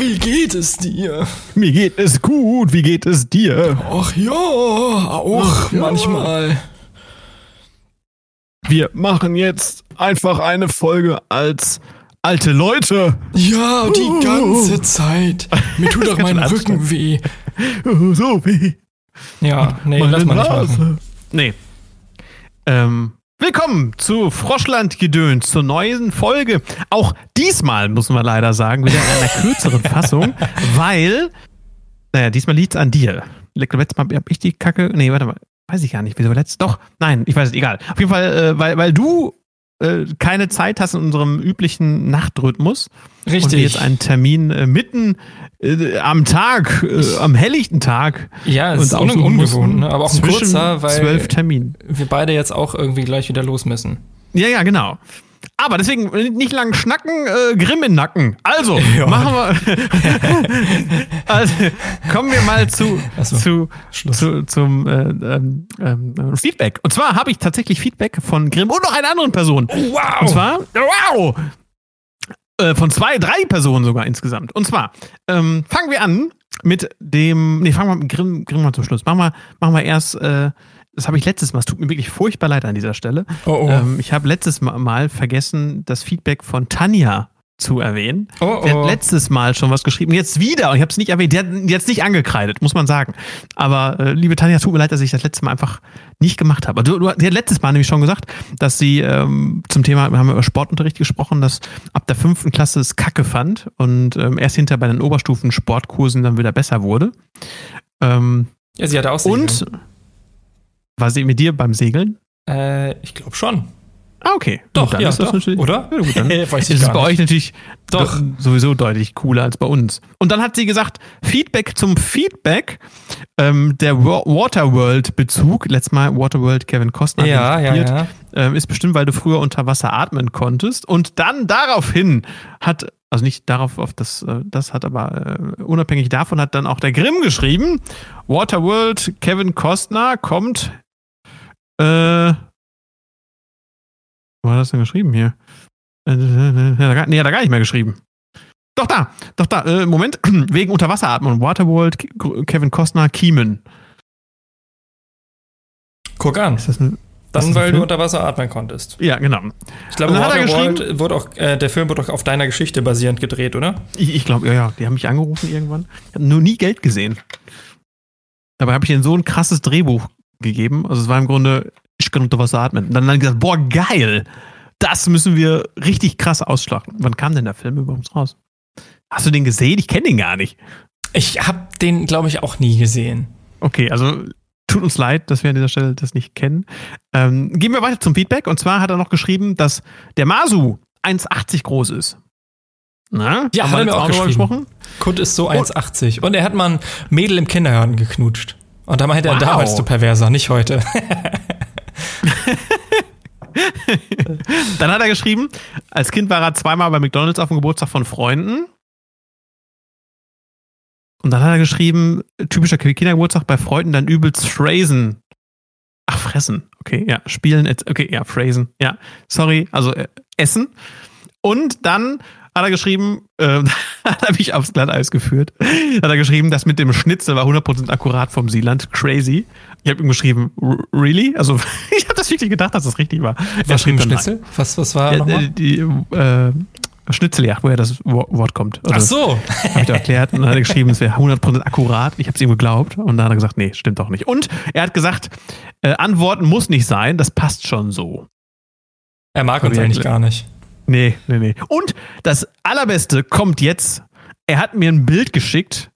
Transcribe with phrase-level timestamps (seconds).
[0.00, 1.26] wie geht es dir?
[1.54, 3.76] Mir geht es gut, wie geht es dir?
[3.90, 5.80] Ach ja, auch Ach ja.
[5.80, 6.60] manchmal.
[8.68, 11.80] Wir machen jetzt einfach eine Folge als
[12.22, 13.16] alte Leute.
[13.34, 14.20] Ja, die Uh.
[14.20, 15.48] ganze Zeit.
[15.78, 17.18] Mir tut doch mein Rücken weh.
[18.12, 18.76] So wie
[19.40, 20.98] Ja, nee, meine lass mal nicht machen.
[21.32, 21.54] Nee.
[22.66, 26.60] Ähm, willkommen zu Froschland-Gedöns, zur neuen Folge.
[26.90, 30.34] Auch diesmal, muss man leider sagen, wieder in einer kürzeren Fassung,
[30.74, 31.30] weil,
[32.12, 33.22] naja, diesmal liegt's an dir.
[33.54, 35.36] Letztes Mal hab ich die Kacke, nee, warte mal,
[35.68, 37.78] weiß ich gar nicht, wieso letzt, doch, nein, ich weiß es, egal.
[37.90, 39.34] Auf jeden Fall, äh, weil, weil du
[39.80, 42.88] äh, keine Zeit hast in unserem üblichen Nachtrhythmus
[43.24, 43.62] und wir Richtig.
[43.62, 45.16] jetzt einen Termin äh, mitten
[45.60, 49.90] äh, am Tag, äh, am helllichten Tag ja, ist un ungewohnt, ne?
[49.90, 51.76] aber auch ein kurzer, weil zwölf Terminen.
[51.86, 53.98] wir beide jetzt auch irgendwie gleich wieder los müssen.
[54.32, 54.98] Ja, ja, genau.
[55.62, 58.36] Aber deswegen nicht lang schnacken, äh, Grimm in Nacken.
[58.42, 59.06] Also, Ja.
[59.06, 61.06] machen wir.
[61.26, 61.54] also,
[62.10, 66.80] kommen wir mal zu, so, zu, zu zum äh, ähm, ähm, Feedback.
[66.82, 69.68] Und zwar habe ich tatsächlich Feedback von Grimm und noch einer anderen Person.
[69.68, 70.20] Wow!
[70.22, 71.34] Und zwar, wow!
[72.60, 74.54] Äh, von zwei, drei Personen sogar insgesamt.
[74.54, 74.92] Und zwar,
[75.28, 76.30] ähm, fangen wir an
[76.62, 79.04] mit dem, nee, fangen wir mit Grimm, Grimm mal zum Schluss.
[79.04, 80.50] Machen wir, machen wir erst, äh,
[80.92, 83.24] das habe ich letztes Mal, es tut mir wirklich furchtbar leid an dieser Stelle.
[83.46, 83.70] oh, oh.
[83.70, 87.30] Ähm, ich habe letztes Mal, mal vergessen, das Feedback von Tanja
[87.60, 88.28] zu erwähnen.
[88.40, 88.68] oh, oh.
[88.68, 91.38] hat letztes Mal schon was geschrieben, jetzt wieder, und ich habe es nicht erwähnt, die
[91.38, 93.12] hat jetzt nicht angekreidet, muss man sagen.
[93.54, 95.80] Aber äh, liebe Tanja, tut mir leid, dass ich das letzte Mal einfach
[96.18, 96.82] nicht gemacht habe.
[96.82, 98.26] Du, du, sie hat letztes Mal nämlich schon gesagt,
[98.58, 101.60] dass sie ähm, zum Thema, wir haben über Sportunterricht gesprochen, dass
[101.92, 106.22] ab der fünften Klasse es Kacke fand und ähm, erst hinter bei den Oberstufen Sportkursen
[106.22, 107.12] dann wieder besser wurde.
[108.00, 108.46] Ähm,
[108.76, 109.80] ja, sie hatte auch und Segeln.
[111.00, 112.18] War sie mit dir beim Segeln?
[112.48, 113.64] Äh, ich glaube schon.
[114.22, 114.60] Ah, okay.
[114.74, 115.88] Doch, ja, ist das doch, natürlich, oder?
[115.90, 117.04] Ja, gut, dann Weiß ich ist es bei nicht.
[117.04, 117.54] euch natürlich
[117.90, 118.18] Doch.
[118.18, 120.02] do- sowieso deutlich cooler als bei uns.
[120.18, 122.80] Und dann hat sie gesagt, Feedback zum Feedback,
[123.38, 128.06] ähm, der Wa- Waterworld-Bezug, letztes Mal Waterworld Kevin Costner Ja, ja, ja.
[128.34, 130.86] Ähm, ist bestimmt, weil du früher unter Wasser atmen konntest.
[130.86, 132.22] Und dann daraufhin
[132.60, 136.66] hat, also nicht darauf, auf das, äh, das hat aber äh, unabhängig davon hat dann
[136.66, 137.80] auch der Grimm geschrieben,
[138.28, 140.70] Waterworld Kevin Costner kommt,
[141.80, 142.34] äh,
[144.42, 145.34] wo hat das denn geschrieben hier?
[146.08, 146.16] Äh, äh,
[146.78, 148.00] äh, er gar- Nee, hat er gar nicht mehr geschrieben.
[148.76, 151.40] Doch da, doch da, äh, Moment, wegen Unterwasseratmung.
[151.40, 151.98] Waterworld,
[152.46, 153.62] Kevin Costner, Kiemen.
[156.18, 156.56] Guck an.
[156.56, 156.98] Ist das ein,
[157.32, 157.76] Dann, ein weil Film?
[157.76, 158.96] du unter Wasser atmen konntest.
[159.00, 159.40] ja, genau.
[159.90, 163.20] Ich glaube, er Waterworld wurde auch, äh, der Film wurde auch auf deiner Geschichte basierend
[163.20, 163.80] gedreht, oder?
[163.96, 165.86] Ich, ich glaube, ja, ja, die haben mich angerufen irgendwann.
[166.08, 167.18] Ich habe nur nie Geld gesehen.
[168.58, 170.06] Dabei habe ich ihnen so ein krasses Drehbuch
[170.40, 170.86] gegeben.
[170.86, 172.86] Also es war im Grunde, ich kann unter Wasser atmen.
[172.86, 174.24] Und dann haben gesagt, boah, geil.
[174.78, 176.94] Das müssen wir richtig krass ausschlachten.
[176.98, 178.36] Wann kam denn der Film überhaupt raus?
[179.12, 179.78] Hast du den gesehen?
[179.78, 180.56] Ich kenne den gar nicht.
[181.12, 183.26] Ich habe den, glaube ich, auch nie gesehen.
[183.60, 184.24] Okay, also
[184.66, 186.64] tut uns leid, dass wir an dieser Stelle das nicht kennen.
[187.12, 188.46] Ähm, gehen wir weiter zum Feedback.
[188.46, 189.82] Und zwar hat er noch geschrieben, dass
[190.16, 192.16] der Masu 1,80 groß ist.
[193.10, 193.48] Na?
[193.52, 194.66] Ja, Haben wir auch drüber geschrieben.
[195.00, 196.20] Kurt ist so 1,80.
[196.20, 196.80] Und er hat mal ein
[197.10, 198.56] Mädel im Kindergarten geknutscht.
[198.90, 199.40] Und da meinte er Wow.
[199.40, 200.80] damals, du Perverser, nicht heute.
[204.78, 205.48] Dann hat er geschrieben,
[205.90, 208.66] als Kind war er zweimal bei McDonalds auf dem Geburtstag von Freunden.
[211.22, 215.22] Und dann hat er geschrieben, typischer Kindergeburtstag bei Freunden, dann übelst phrasen.
[216.06, 216.68] Ach, fressen.
[216.80, 217.68] Okay, ja, spielen.
[217.68, 218.74] Okay, ja, phrasen.
[218.80, 218.98] Ja,
[219.28, 220.68] sorry, also äh, essen.
[221.42, 222.22] Und dann
[222.54, 223.62] hat er geschrieben, äh,
[224.04, 227.88] hat er mich aufs Glatteis geführt, hat er geschrieben, das mit dem Schnitzel war 100%
[227.90, 228.92] akkurat vom Sealand.
[228.92, 229.46] Crazy.
[229.82, 231.34] Ich habe ihm geschrieben, "R- really?
[231.36, 231.58] Also,
[231.96, 233.34] ich habe das wirklich gedacht, dass das richtig war.
[233.66, 234.40] Was schrieb Schnitzel?
[234.56, 235.44] Was, was war ja, nochmal?
[235.44, 236.52] äh, die äh,
[237.12, 238.80] Schnitzeljagd, woher das Wo- Wort kommt.
[238.86, 239.38] Ach Also, so.
[239.70, 240.32] Habe ich doch erklärt.
[240.32, 242.12] Und dann hat er geschrieben, es wäre 100% akkurat.
[242.18, 242.98] Ich habe es ihm geglaubt.
[242.98, 244.28] Und dann hat er gesagt, nee, stimmt doch nicht.
[244.28, 245.28] Und er hat gesagt,
[245.82, 248.28] äh, Antworten muss nicht sein, das passt schon so.
[249.34, 250.46] Er mag uns eigentlich gar nicht.
[250.90, 251.54] Nee, nee, nee.
[251.68, 251.94] Und
[252.24, 254.02] das Allerbeste kommt jetzt.
[254.48, 255.92] Er hat mir ein Bild geschickt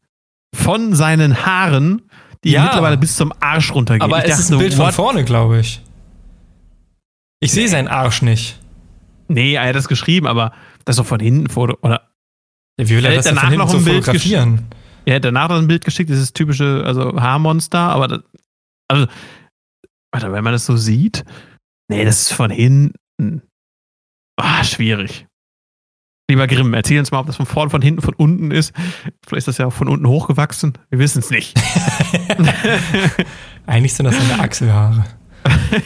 [0.55, 2.02] von seinen Haaren,
[2.44, 2.62] die Ja.
[2.64, 4.02] mittlerweile bis zum Arsch runtergehen.
[4.02, 5.82] Aber Ich es ist ein so, Bild von vorne, glaube ich.
[7.41, 7.69] Ich sehe Nee.
[7.70, 8.61] seinen Arsch nicht.
[9.26, 10.52] Nee, er hat das geschrieben, aber
[10.85, 12.08] das ist doch von hinten vor, oder
[12.79, 14.67] Ja, wie will er Er das danach noch so ein Bild fotografieren?
[15.06, 18.20] Er hat danach noch ein Bild geschickt, das ist typische, also Haarmonster, aber das,
[18.88, 19.06] also,
[20.12, 21.25] warte, wenn man das so sieht,
[21.88, 23.43] nee, das ist von hinten.
[24.36, 25.26] Ah, schwierig.
[26.31, 28.72] Lieber Grimm, erzähl uns mal, ob das von vorne, von hinten, von unten ist.
[29.26, 30.72] Vielleicht ist das ja auch von unten hochgewachsen.
[30.88, 31.58] Wir wissen es nicht.
[33.66, 35.04] Eigentlich sind das seine Achselhaare.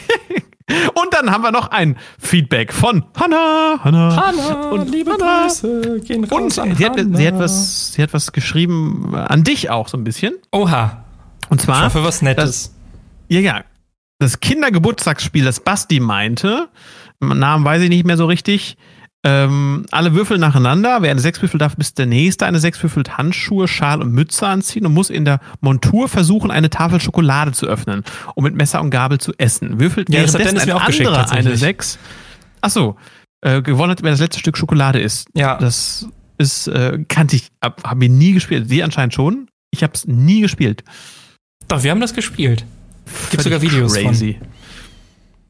[0.93, 3.79] Und dann haben wir noch ein Feedback von Hanna.
[3.83, 4.15] Hanna.
[4.15, 5.47] Hanna, Und liebe Hanna.
[5.47, 9.43] Grüße, gehen raus Und an sie hat, sie, hat was, sie hat was geschrieben an
[9.43, 10.35] dich auch so ein bisschen.
[10.51, 11.05] Oha,
[11.49, 12.75] Und ich zwar, hoffe was Nettes.
[13.29, 13.63] ja, ja,
[14.19, 16.69] das Kindergeburtstagsspiel, das Basti meinte,
[17.19, 18.77] Namen weiß ich nicht mehr so richtig.
[19.25, 21.01] Ähm, alle Würfel nacheinander.
[21.01, 24.47] Wer eine Sechs würfelt, darf bis der nächste eine Sechs würfelt Handschuhe, Schal und Mütze
[24.47, 28.03] anziehen und muss in der Montur versuchen, eine Tafel Schokolade zu öffnen,
[28.35, 29.79] um mit Messer und Gabel zu essen.
[29.79, 31.57] Würfelt Ja, währenddessen ein anderer eine.
[31.57, 31.99] Sechs.
[32.61, 32.97] Achso,
[33.41, 35.27] äh, gewonnen hat, wer das letzte Stück Schokolade isst.
[35.33, 35.57] Ja.
[35.57, 36.07] Das
[36.37, 38.69] ist, äh, kannte ich, hab, hab mir nie gespielt.
[38.69, 39.49] Sie anscheinend schon.
[39.71, 40.83] Ich habe es nie gespielt.
[41.67, 42.65] Doch, wir haben das gespielt.
[43.31, 44.39] Gibt sogar Videos crazy.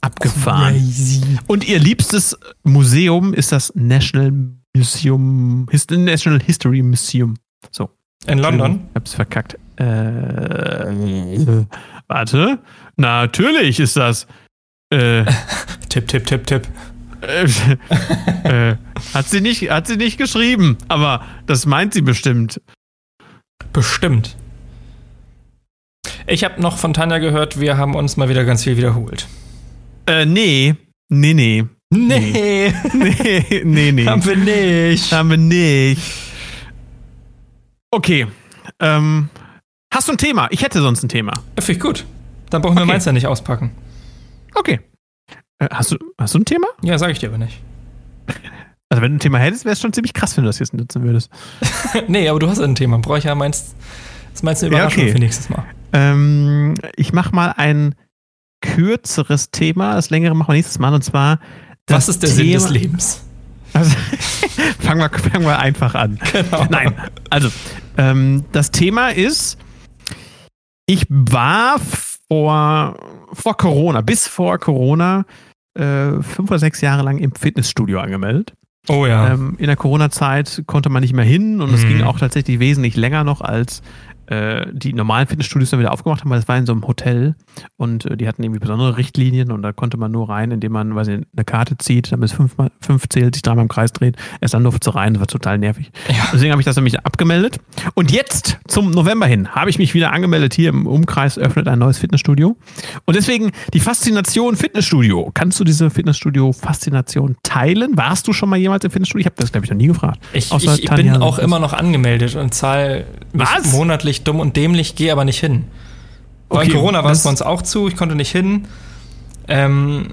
[0.02, 0.76] Abgefahren.
[0.76, 1.22] Crazy.
[1.48, 4.32] Und ihr liebstes Museum ist das National
[4.76, 7.36] Museum, His National History Museum.
[7.72, 7.90] So.
[8.28, 8.88] In London?
[8.90, 9.58] Ich hab's verkackt.
[9.78, 9.86] Äh,
[12.08, 12.60] warte.
[12.96, 14.28] Natürlich ist das.
[14.90, 15.26] Äh,
[15.90, 16.68] Tipp, Tipp, Tipp, Tipp.
[17.22, 18.76] äh,
[19.14, 22.62] hat, sie nicht, hat sie nicht geschrieben, aber das meint sie bestimmt.
[23.74, 24.38] Bestimmt.
[26.28, 29.28] Ich habe noch von Tanja gehört, wir haben uns mal wieder ganz viel wiederholt.
[30.10, 30.76] Äh, nee.
[31.10, 31.66] Nee, nee.
[31.92, 34.06] Nee, Nee, nee, nee.
[34.06, 35.12] haben wir nicht.
[35.14, 36.02] Haben wir nicht.
[37.92, 38.28] Okay.
[38.80, 39.30] Ähm,
[39.94, 40.48] hast du ein Thema?
[40.52, 41.34] Ich hätte sonst ein Thema.
[41.60, 42.06] Finde ich gut.
[42.50, 42.92] Dann brauchen wir Okay.
[42.92, 43.72] meins ja nicht auspacken.
[44.56, 44.80] Okay.
[45.60, 46.68] Äh, hast, du, hast du ein Thema?
[46.84, 47.60] Ja, sage ich dir aber nicht.
[48.90, 50.74] Also, wenn du ein Thema hättest, wäre es schon ziemlich krass, wenn du das jetzt
[50.74, 51.30] nutzen würdest.
[52.08, 52.98] nee, aber du hast ein Thema.
[53.00, 53.76] Brauche ich ja meins.
[54.32, 55.12] Das meinst du eine Ja, Überraschung okay.
[55.12, 55.66] für nächstes Mal?
[55.94, 57.94] Ähm, ich mache mal ein
[58.62, 59.96] kürzeres Thema.
[59.96, 60.94] Das längere machen wir nächstes Mal.
[60.94, 61.40] Und zwar.
[61.86, 63.24] das Was ist der Sinn Thema- des Lebens?
[63.74, 63.96] Also,
[64.80, 66.20] fangen, wir, fangen wir einfach an.
[66.32, 66.66] Genau.
[66.70, 66.94] Nein,
[67.30, 67.50] also
[67.98, 69.58] ähm, das Thema ist,
[70.88, 71.80] ich war
[72.28, 72.96] vor,
[73.32, 75.26] vor Corona, bis vor Corona,
[75.78, 78.54] äh, fünf oder sechs Jahre lang im Fitnessstudio angemeldet.
[78.88, 79.34] Oh ja.
[79.34, 81.88] Ähm, in der Corona-Zeit konnte man nicht mehr hin und es Mhm.
[81.90, 83.84] ging auch tatsächlich wesentlich länger noch, als
[84.74, 87.36] die normalen Fitnessstudios dann wieder aufgemacht haben, weil es war in so einem Hotel
[87.78, 90.94] und äh, die hatten irgendwie besondere Richtlinien und da konnte man nur rein, indem man
[90.94, 93.92] weiß nicht, eine Karte zieht, dann bis fünf, mal- fünf zählt, sich dreimal im Kreis
[93.92, 95.92] dreht, erst dann durfte rein, das war total nervig.
[96.10, 96.16] Ja.
[96.32, 97.60] Deswegen habe ich das nämlich abgemeldet.
[97.96, 100.54] Und jetzt zum November hin habe ich mich wieder angemeldet.
[100.54, 102.56] Hier im Umkreis öffnet ein neues Fitnessstudio.
[103.06, 105.32] Und deswegen die Faszination Fitnessstudio.
[105.34, 107.98] Kannst du diese Fitnessstudio-Faszination teilen?
[107.98, 109.22] Warst du schon mal jemals im Fitnessstudio?
[109.22, 110.20] Ich habe das, glaube ich, noch nie gefragt.
[110.34, 113.72] Ich, ich, ich bin auch immer noch angemeldet und zahle Was?
[113.72, 115.66] monatlich dumm und dämlich, gehe aber nicht hin.
[116.50, 118.68] Weil Okay, Corona war es bei uns auch zu, ich konnte nicht hin.
[119.48, 120.08] Ähm,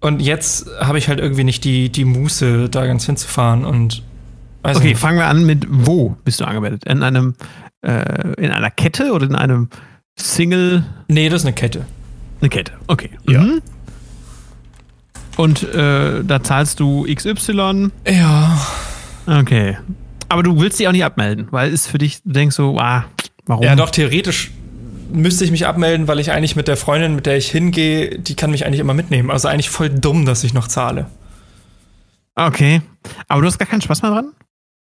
[0.00, 4.02] und jetzt habe ich halt irgendwie nicht die, die Muße, da ganz hinzufahren und
[4.62, 4.98] weiß Okay, nicht.
[5.00, 6.84] fangen wir an mit wo bist du angemeldet?
[6.84, 7.34] In einem,
[7.82, 9.68] äh, in einer Kette oder in einem
[10.16, 10.84] Single?
[11.08, 11.86] Nee, das ist eine Kette.
[12.40, 13.10] Eine Kette, okay.
[13.28, 13.40] Ja.
[13.42, 13.62] Mhm.
[15.36, 17.90] Und äh, da zahlst du XY.
[18.08, 18.58] Ja.
[19.26, 19.76] Okay.
[20.28, 23.04] Aber du willst dich auch nicht abmelden, weil es für dich, du denkst so, ah,
[23.46, 23.64] warum?
[23.64, 24.50] Ja, doch, theoretisch
[25.12, 28.34] müsste ich mich abmelden, weil ich eigentlich mit der Freundin, mit der ich hingehe, die
[28.34, 29.30] kann mich eigentlich immer mitnehmen.
[29.30, 31.06] Also eigentlich voll dumm, dass ich noch zahle.
[32.34, 32.82] Okay.
[33.28, 34.32] Aber du hast gar keinen Spaß mehr dran?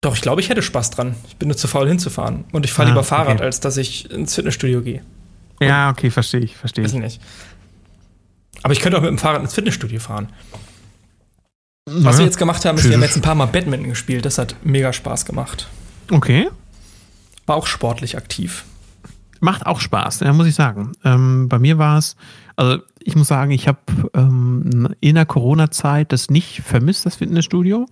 [0.03, 1.15] Doch, ich glaube, ich hätte Spaß dran.
[1.29, 2.45] Ich bin nur zu faul hinzufahren.
[2.53, 3.45] Und ich fahre Ah, lieber Fahrrad, okay.
[3.45, 5.03] als dass ich ins Fitnessstudio gehe.
[5.61, 6.99] Ja, okay, verstehe ich, verstehe Weiß ich.
[6.99, 7.21] ich nicht.
[8.63, 10.29] Aber ich könnte auch mit dem Fahrrad ins Fitnessstudio fahren.
[11.95, 14.25] Was wir jetzt gemacht haben, ist, wir haben jetzt ein paar Mal Badminton gespielt.
[14.25, 15.69] Das hat mega Spaß gemacht.
[16.11, 16.49] Okay.
[17.47, 18.65] War auch sportlich aktiv.
[19.41, 20.93] Macht auch Spaß, ja, muss ich sagen.
[21.05, 22.17] Ähm, bei mir war es,
[22.55, 23.81] also ich muss sagen, ich habe
[24.15, 27.89] ähm, in der Corona-Zeit das nicht vermisst, das Fitnessstudio.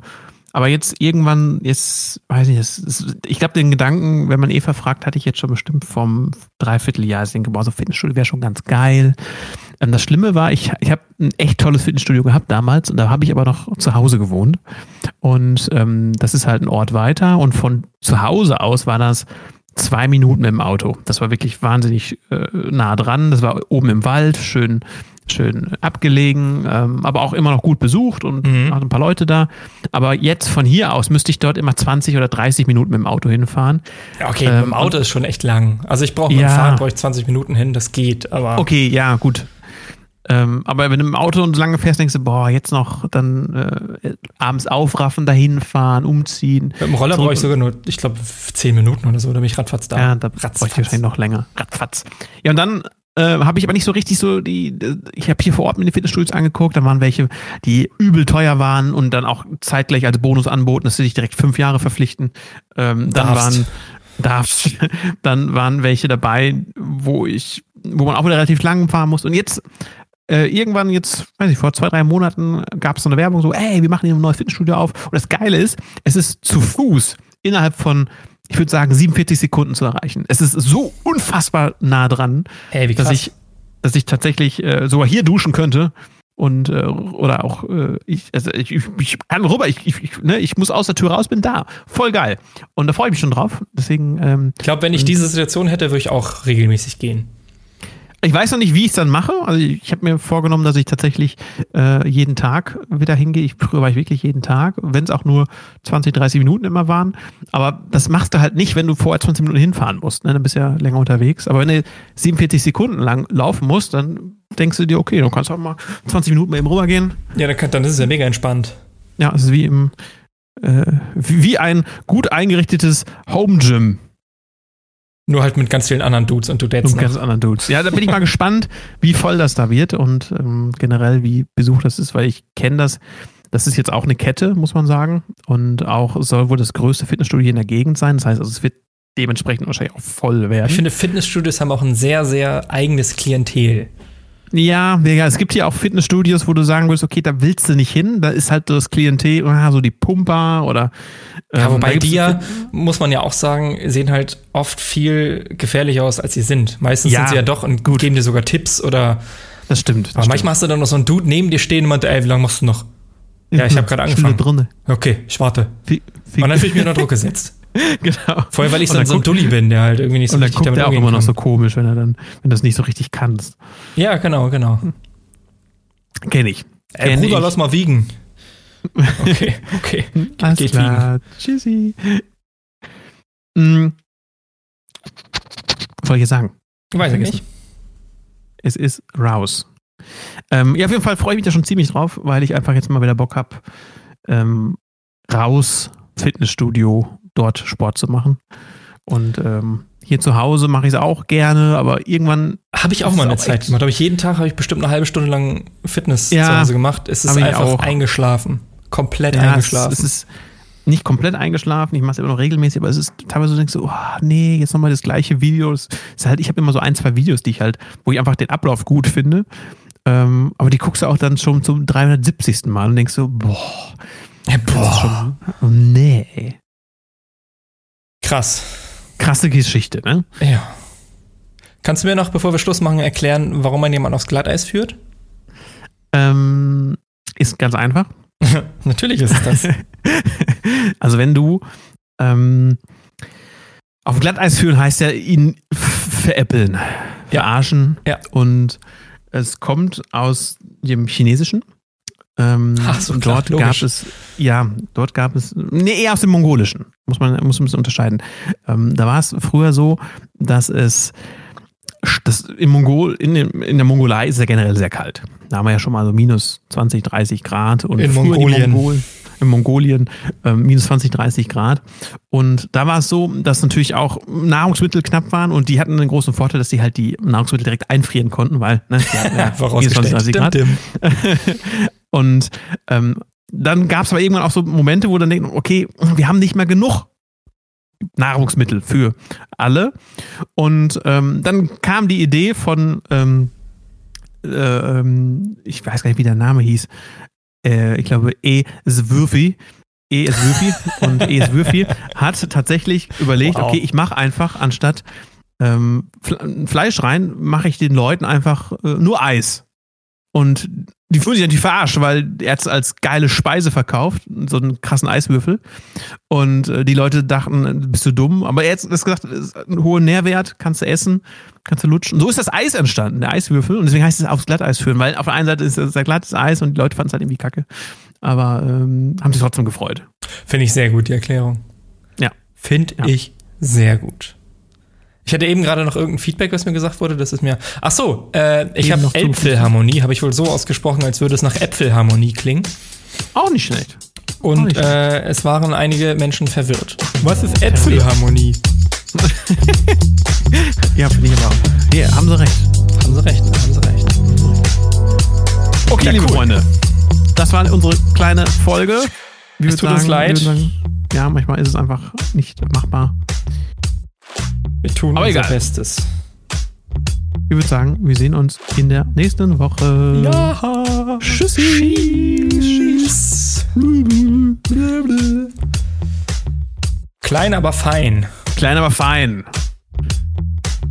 [0.53, 5.07] Aber jetzt irgendwann, jetzt, weiß ich nicht, ich glaube, den Gedanken, wenn man Eva fragt,
[5.07, 7.23] hatte ich jetzt schon bestimmt vom Dreivierteljahr.
[7.23, 9.15] Ich denke, boah, so Fitnessstudio wäre schon ganz geil.
[9.81, 13.09] Ähm, das Schlimme war, ich, ich habe ein echt tolles Fitnessstudio gehabt damals und da
[13.09, 14.59] habe ich aber noch zu Hause gewohnt.
[15.21, 19.27] Und ähm, das ist halt ein Ort weiter und von zu Hause aus war das
[19.77, 20.97] zwei Minuten mit dem Auto.
[21.05, 23.31] Das war wirklich wahnsinnig äh, nah dran.
[23.31, 24.81] Das war oben im Wald, schön,
[25.31, 28.75] schön abgelegen, ähm, aber auch immer noch gut besucht und Mhm.
[28.75, 29.49] hat ein paar Leute da.
[29.93, 33.07] Aber jetzt von hier aus müsste ich dort immer 20 oder 30 Minuten mit dem
[33.07, 33.83] Auto hinfahren.
[34.19, 35.81] Ja, okay, Ähm, mit dem Auto ist schon echt lang.
[35.89, 36.49] Also ich brauche mit Ja.
[36.49, 39.47] dem Fahrrad brauche ich 20 Minuten hin, das geht, aber Okay, ja, gut.
[40.29, 43.09] Ähm, aber wenn du im Auto und so lange fährst, denkst du, boah, jetzt noch
[43.11, 46.69] dann äh, abends aufraffen, dahin fahren, umziehen.
[46.69, 49.47] mit dem Roller brauche ich sogar nur, ich glaube, 10 Minuten oder so, da bin
[49.47, 49.99] ich ratzfatz da.
[49.99, 51.47] Ja, da bräuchte ich wahrscheinlich noch länger.
[51.57, 52.05] Ratzfatz.
[52.45, 52.83] Ja, und dann
[53.21, 54.77] äh, habe ich aber nicht so richtig so die,
[55.15, 57.29] ich habe hier vor Ort mir die Fitnessstudios angeguckt, da waren welche,
[57.65, 61.35] die übel teuer waren und dann auch zeitgleich als Bonus anboten, dass sie dich direkt
[61.35, 62.31] fünf Jahre verpflichten.
[62.77, 63.59] Ähm, dann Darfst.
[63.59, 63.67] waren
[64.19, 64.71] darfst,
[65.23, 69.25] dann waren welche dabei, wo ich, wo man auch wieder relativ lang fahren muss.
[69.25, 69.63] Und jetzt
[70.31, 73.53] äh, irgendwann jetzt, weiß ich, vor zwei, drei Monaten gab es so eine Werbung, so,
[73.53, 74.93] ey, wir machen hier ein neues Fitnessstudio auf.
[75.07, 78.09] Und das Geile ist, es ist zu Fuß innerhalb von,
[78.51, 80.25] ich würde sagen, 47 Sekunden zu erreichen.
[80.27, 83.31] Es ist so unfassbar nah dran, Hey, dass ich,
[83.81, 85.93] dass ich tatsächlich äh, sogar hier duschen könnte.
[86.35, 90.23] Und äh, oder auch äh, ich, also ich, ich, ich kann rüber, ich, ich, ich,
[90.23, 91.67] ne, ich muss aus der Tür raus, bin da.
[91.87, 92.39] Voll geil.
[92.75, 93.63] Und da freue ich mich schon drauf.
[93.73, 97.29] Deswegen, ähm, ich glaube, wenn ich diese Situation hätte, würde ich auch regelmäßig gehen.
[98.23, 99.33] Ich weiß noch nicht, wie ich es dann mache.
[99.45, 101.37] Also ich, habe mir vorgenommen, dass ich tatsächlich
[101.75, 103.43] äh, jeden Tag wieder hingehe.
[103.45, 105.47] Ich, früher war ich wirklich jeden Tag, wenn es auch nur
[105.85, 107.17] 20, 30 Minuten immer waren.
[107.53, 110.25] Aber das machst du halt nicht, wenn du vorher 20 Minuten hinfahren musst.
[110.25, 110.35] Ne?
[110.35, 111.49] Dann bist du ja länger unterwegs.
[111.49, 111.83] Aber wenn du
[112.17, 116.33] 47 Sekunden lang laufen musst, dann denkst du dir, okay, du kannst auch mal 20
[116.33, 117.15] Minuten mal eben rübergehen.
[117.37, 118.77] Ja, dann, kann, dann ist es ja mega entspannt.
[119.17, 119.93] Ja, es ist wie im
[120.63, 120.85] äh,
[121.15, 123.99] wie wie ein gut eingerichtetes Home Gym.
[125.31, 126.97] Nur halt mit ganz vielen anderen Dudes und Dudettes.
[126.97, 127.01] Noch.
[127.01, 127.69] ganz anderen Dudes.
[127.69, 128.69] Ja, da bin ich mal gespannt,
[129.01, 132.79] wie voll das da wird und ähm, generell wie besucht das ist, weil ich kenne
[132.79, 132.99] das.
[133.53, 135.23] Das ist jetzt auch eine Kette, muss man sagen.
[135.47, 138.17] Und auch soll wohl das größte Fitnessstudio hier in der Gegend sein.
[138.17, 138.75] Das heißt, also es wird
[139.19, 140.67] dementsprechend wahrscheinlich auch voll werden.
[140.69, 143.89] Ich finde, Fitnessstudios haben auch ein sehr, sehr eigenes Klientel.
[144.53, 147.75] Ja, ja, es gibt hier auch Fitnessstudios, wo du sagen willst, okay, da willst du
[147.75, 148.21] nicht hin.
[148.21, 150.91] Da ist halt das Klientel, ah, so die Pumper oder.
[151.55, 152.41] Ja, ähm, wobei da gibt's die ja,
[152.73, 156.81] muss man ja auch sagen, sehen halt oft viel gefährlicher aus, als sie sind.
[156.81, 159.21] Meistens Ja, sind sie ja doch und geben dir sogar Tipps oder.
[159.69, 160.09] Das stimmt.
[160.09, 162.05] Das Aber manchmal hast du dann noch so einen Dude neben dir stehen und meint,
[162.05, 162.85] ey, wie lange machst du noch?
[163.51, 163.61] stimmt.
[163.61, 164.37] ja, ich hab grad Stunde angefangen.
[164.37, 164.69] Drinne.
[164.89, 165.69] Okay, ich warte.
[165.87, 166.03] Wie,
[166.35, 167.55] wie, Und dann fühle ich mich unter Druck gesetzt.
[168.03, 168.45] genau.
[168.51, 170.41] Vorher, weil ich dann dann so ein Dulli bin, der halt irgendwie nicht so Und
[170.41, 172.49] dann richtig guckt damit er auch immer noch so komisch, wenn er dann, wenn du
[172.51, 173.57] das nicht so richtig kannst.
[173.97, 174.81] Ja, genau, genau.
[176.29, 176.65] Kenn ich.
[176.95, 177.43] Ey, Kenn Bruder, ich.
[177.43, 178.09] lass mal wiegen.
[179.21, 180.05] Okay, okay.
[180.41, 181.21] Alles geht klar.
[181.39, 181.95] Tschüssi.
[183.57, 183.93] Hm.
[186.01, 186.57] Was soll ich jetzt sagen?
[186.95, 187.43] Weiß ich nicht.
[188.63, 189.67] Es ist raus.
[190.51, 192.75] Ähm, ja, auf jeden Fall freue ich mich da schon ziemlich drauf, weil ich einfach
[192.75, 193.57] jetzt mal wieder Bock habe,
[194.29, 194.77] ähm,
[195.33, 198.39] raus, Fitnessstudio, dort Sport zu machen.
[199.05, 203.15] Und ähm, hier zu Hause mache ich es auch gerne, aber irgendwann Habe ich auch
[203.15, 203.81] mal eine Zeit gemacht.
[203.83, 206.73] Habe ich jeden Tag habe ich bestimmt eine halbe Stunde lang Fitness Ja, zu Hause
[206.73, 207.09] gemacht.
[207.09, 207.81] Es ist einfach auch.
[207.81, 208.61] eingeschlafen.
[208.91, 209.93] Komplett Ja, es, eingeschlafen.
[209.93, 210.27] es ist
[210.87, 213.75] nicht komplett eingeschlafen, ich mache es immer noch regelmäßig, aber es ist teilweise so, denkst
[213.75, 213.91] du, oh,
[214.23, 215.73] nee, jetzt nochmal das gleiche Video.
[215.73, 218.19] Es ist halt, ich habe immer so ein, zwei Videos, die ich halt, wo ich
[218.19, 219.45] einfach den Ablauf gut finde.
[220.07, 222.67] Ähm, aber die guckst du auch dann schon zum 370.
[222.67, 223.57] Mal und denkst so, boah,
[224.49, 224.93] Ja, boah.
[225.01, 226.57] schon, oh, nee.
[228.31, 228.63] Krass.
[229.19, 230.25] Krasse Geschichte, ne?
[230.39, 230.63] Ja.
[231.83, 234.95] Kannst du mir noch, bevor wir Schluss machen, erklären, warum man jemanden aufs Glatteis führt?
[236.13, 236.97] Ähm,
[237.35, 238.07] ist ganz einfach.
[238.85, 239.69] Natürlich ist es das.
[241.01, 241.59] also wenn du
[242.21, 242.79] ähm,
[244.05, 246.79] auf Glatteis führen heißt ja ihn veräppeln,
[247.31, 248.21] verarschen Ja.
[248.31, 248.79] und
[249.33, 251.65] es kommt aus dem Chinesischen.
[252.41, 253.81] Ähm, Ach so, und klar, dort logisch.
[253.81, 254.07] gab es,
[254.39, 257.79] ja, dort gab es, nee, eher aus dem Mongolischen, muss man, muss man ein bisschen
[257.79, 258.23] unterscheiden.
[258.67, 259.99] Ähm, da war es früher so,
[260.39, 261.13] dass es,
[262.25, 265.23] das im Mongol, in, dem, in der Mongolei ist es ja generell sehr kalt.
[265.51, 268.71] Da haben wir ja schon mal so minus 20, 30 Grad und In Mongolien.
[268.71, 269.03] Mongol,
[269.41, 270.11] in Mongolien
[270.45, 271.83] ähm, minus 20, 30 Grad.
[272.31, 276.09] Und da war es so, dass natürlich auch Nahrungsmittel knapp waren und die hatten einen
[276.09, 279.53] großen Vorteil, dass die halt die Nahrungsmittel direkt einfrieren konnten, weil ne, die hatten ja
[279.59, 280.55] minus 20, 30 Grad.
[280.55, 280.69] Dim,
[281.03, 281.09] dim.
[282.11, 282.51] Und
[282.89, 283.17] ähm,
[283.53, 286.55] dann gab es aber irgendwann auch so Momente, wo dann denken, okay, wir haben nicht
[286.55, 287.07] mehr genug
[288.17, 289.15] Nahrungsmittel für
[289.57, 289.93] alle.
[290.55, 293.51] Und ähm, dann kam die Idee von, ähm,
[294.45, 296.89] äh, ähm, ich weiß gar nicht, wie der Name hieß,
[297.67, 298.65] äh, ich glaube E.
[298.89, 299.57] Swürfi.
[300.13, 300.31] E.
[300.31, 301.45] Swürfi und E.
[301.45, 303.69] Swürfi hat tatsächlich überlegt, Wow.
[303.69, 305.05] okay, ich mache einfach anstatt
[305.61, 309.67] ähm, Fle- Fleisch rein, mache ich den Leuten einfach äh, nur Eis.
[310.33, 310.71] Und
[311.11, 314.81] die fühlen sich natürlich verarscht, weil er hat es als geile Speise verkauft, so einen
[314.81, 315.61] krassen Eiswürfel.
[316.29, 318.45] Und äh, die Leute dachten, bist du dumm?
[318.45, 321.23] Aber er hat gesagt, es ist ein hoher Nährwert, kannst du essen,
[321.65, 322.21] kannst du lutschen.
[322.21, 323.77] So ist das Eis entstanden, der Eiswürfel.
[323.77, 326.33] Und deswegen heißt es aufs Glatteis führen, weil auf der einen Seite ist es glattes
[326.33, 327.67] Eis und die Leute fanden es halt irgendwie kacke.
[328.21, 330.07] Aber ähm, haben sich trotzdem gefreut.
[330.47, 331.61] Finde ich sehr gut, die Erklärung.
[332.21, 332.31] Ja.
[332.55, 333.07] Finde Ja.
[333.07, 334.37] ich sehr gut.
[335.25, 337.17] Ich hatte eben gerade noch irgendein Feedback, was mir gesagt wurde.
[337.17, 337.59] Das ist mir.
[337.81, 341.57] Ach so, äh, ich habe Äpfelharmonie, habe ich wohl so ausgesprochen, als würde es nach
[341.61, 342.63] Äpfelharmonie klingen.
[343.35, 343.97] Auch nicht schlecht.
[344.41, 346.97] Und nicht äh, es waren einige Menschen verwirrt.
[347.23, 348.57] Was ist Äpfelharmonie?
[350.97, 351.95] Ja, finde ich aber auch.
[351.95, 352.53] Ja, haben sie recht.
[353.05, 354.07] Haben sie recht, haben sie recht.
[355.91, 356.35] Okay, Ja, liebe cool.
[356.37, 356.63] Freunde.
[357.37, 359.01] Das war unsere kleine Folge.
[359.59, 360.39] Wir Es tut uns leid.
[360.39, 360.73] sagen,
[361.13, 362.01] ja, manchmal ist es einfach
[362.35, 363.15] nicht machbar.
[364.83, 365.53] Wir tun Aber unser egal.
[365.53, 365.97] Bestes.
[367.49, 370.23] Ich würde sagen, wir sehen uns in der nächsten Woche.
[370.25, 371.19] Ja.
[371.21, 372.49] Tschüssi.
[372.49, 373.67] Tschüss.
[377.21, 378.27] Klein, aber fein.
[378.57, 379.45] Klein, aber fein.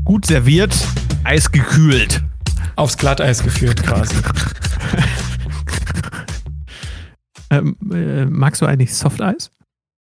[0.04, 0.76] Gut serviert,
[1.24, 2.24] eisgekühlt.
[2.76, 4.16] Aufs Glatteis geführt quasi.
[7.52, 9.50] Ähm, äh, magst du eigentlich Softeis?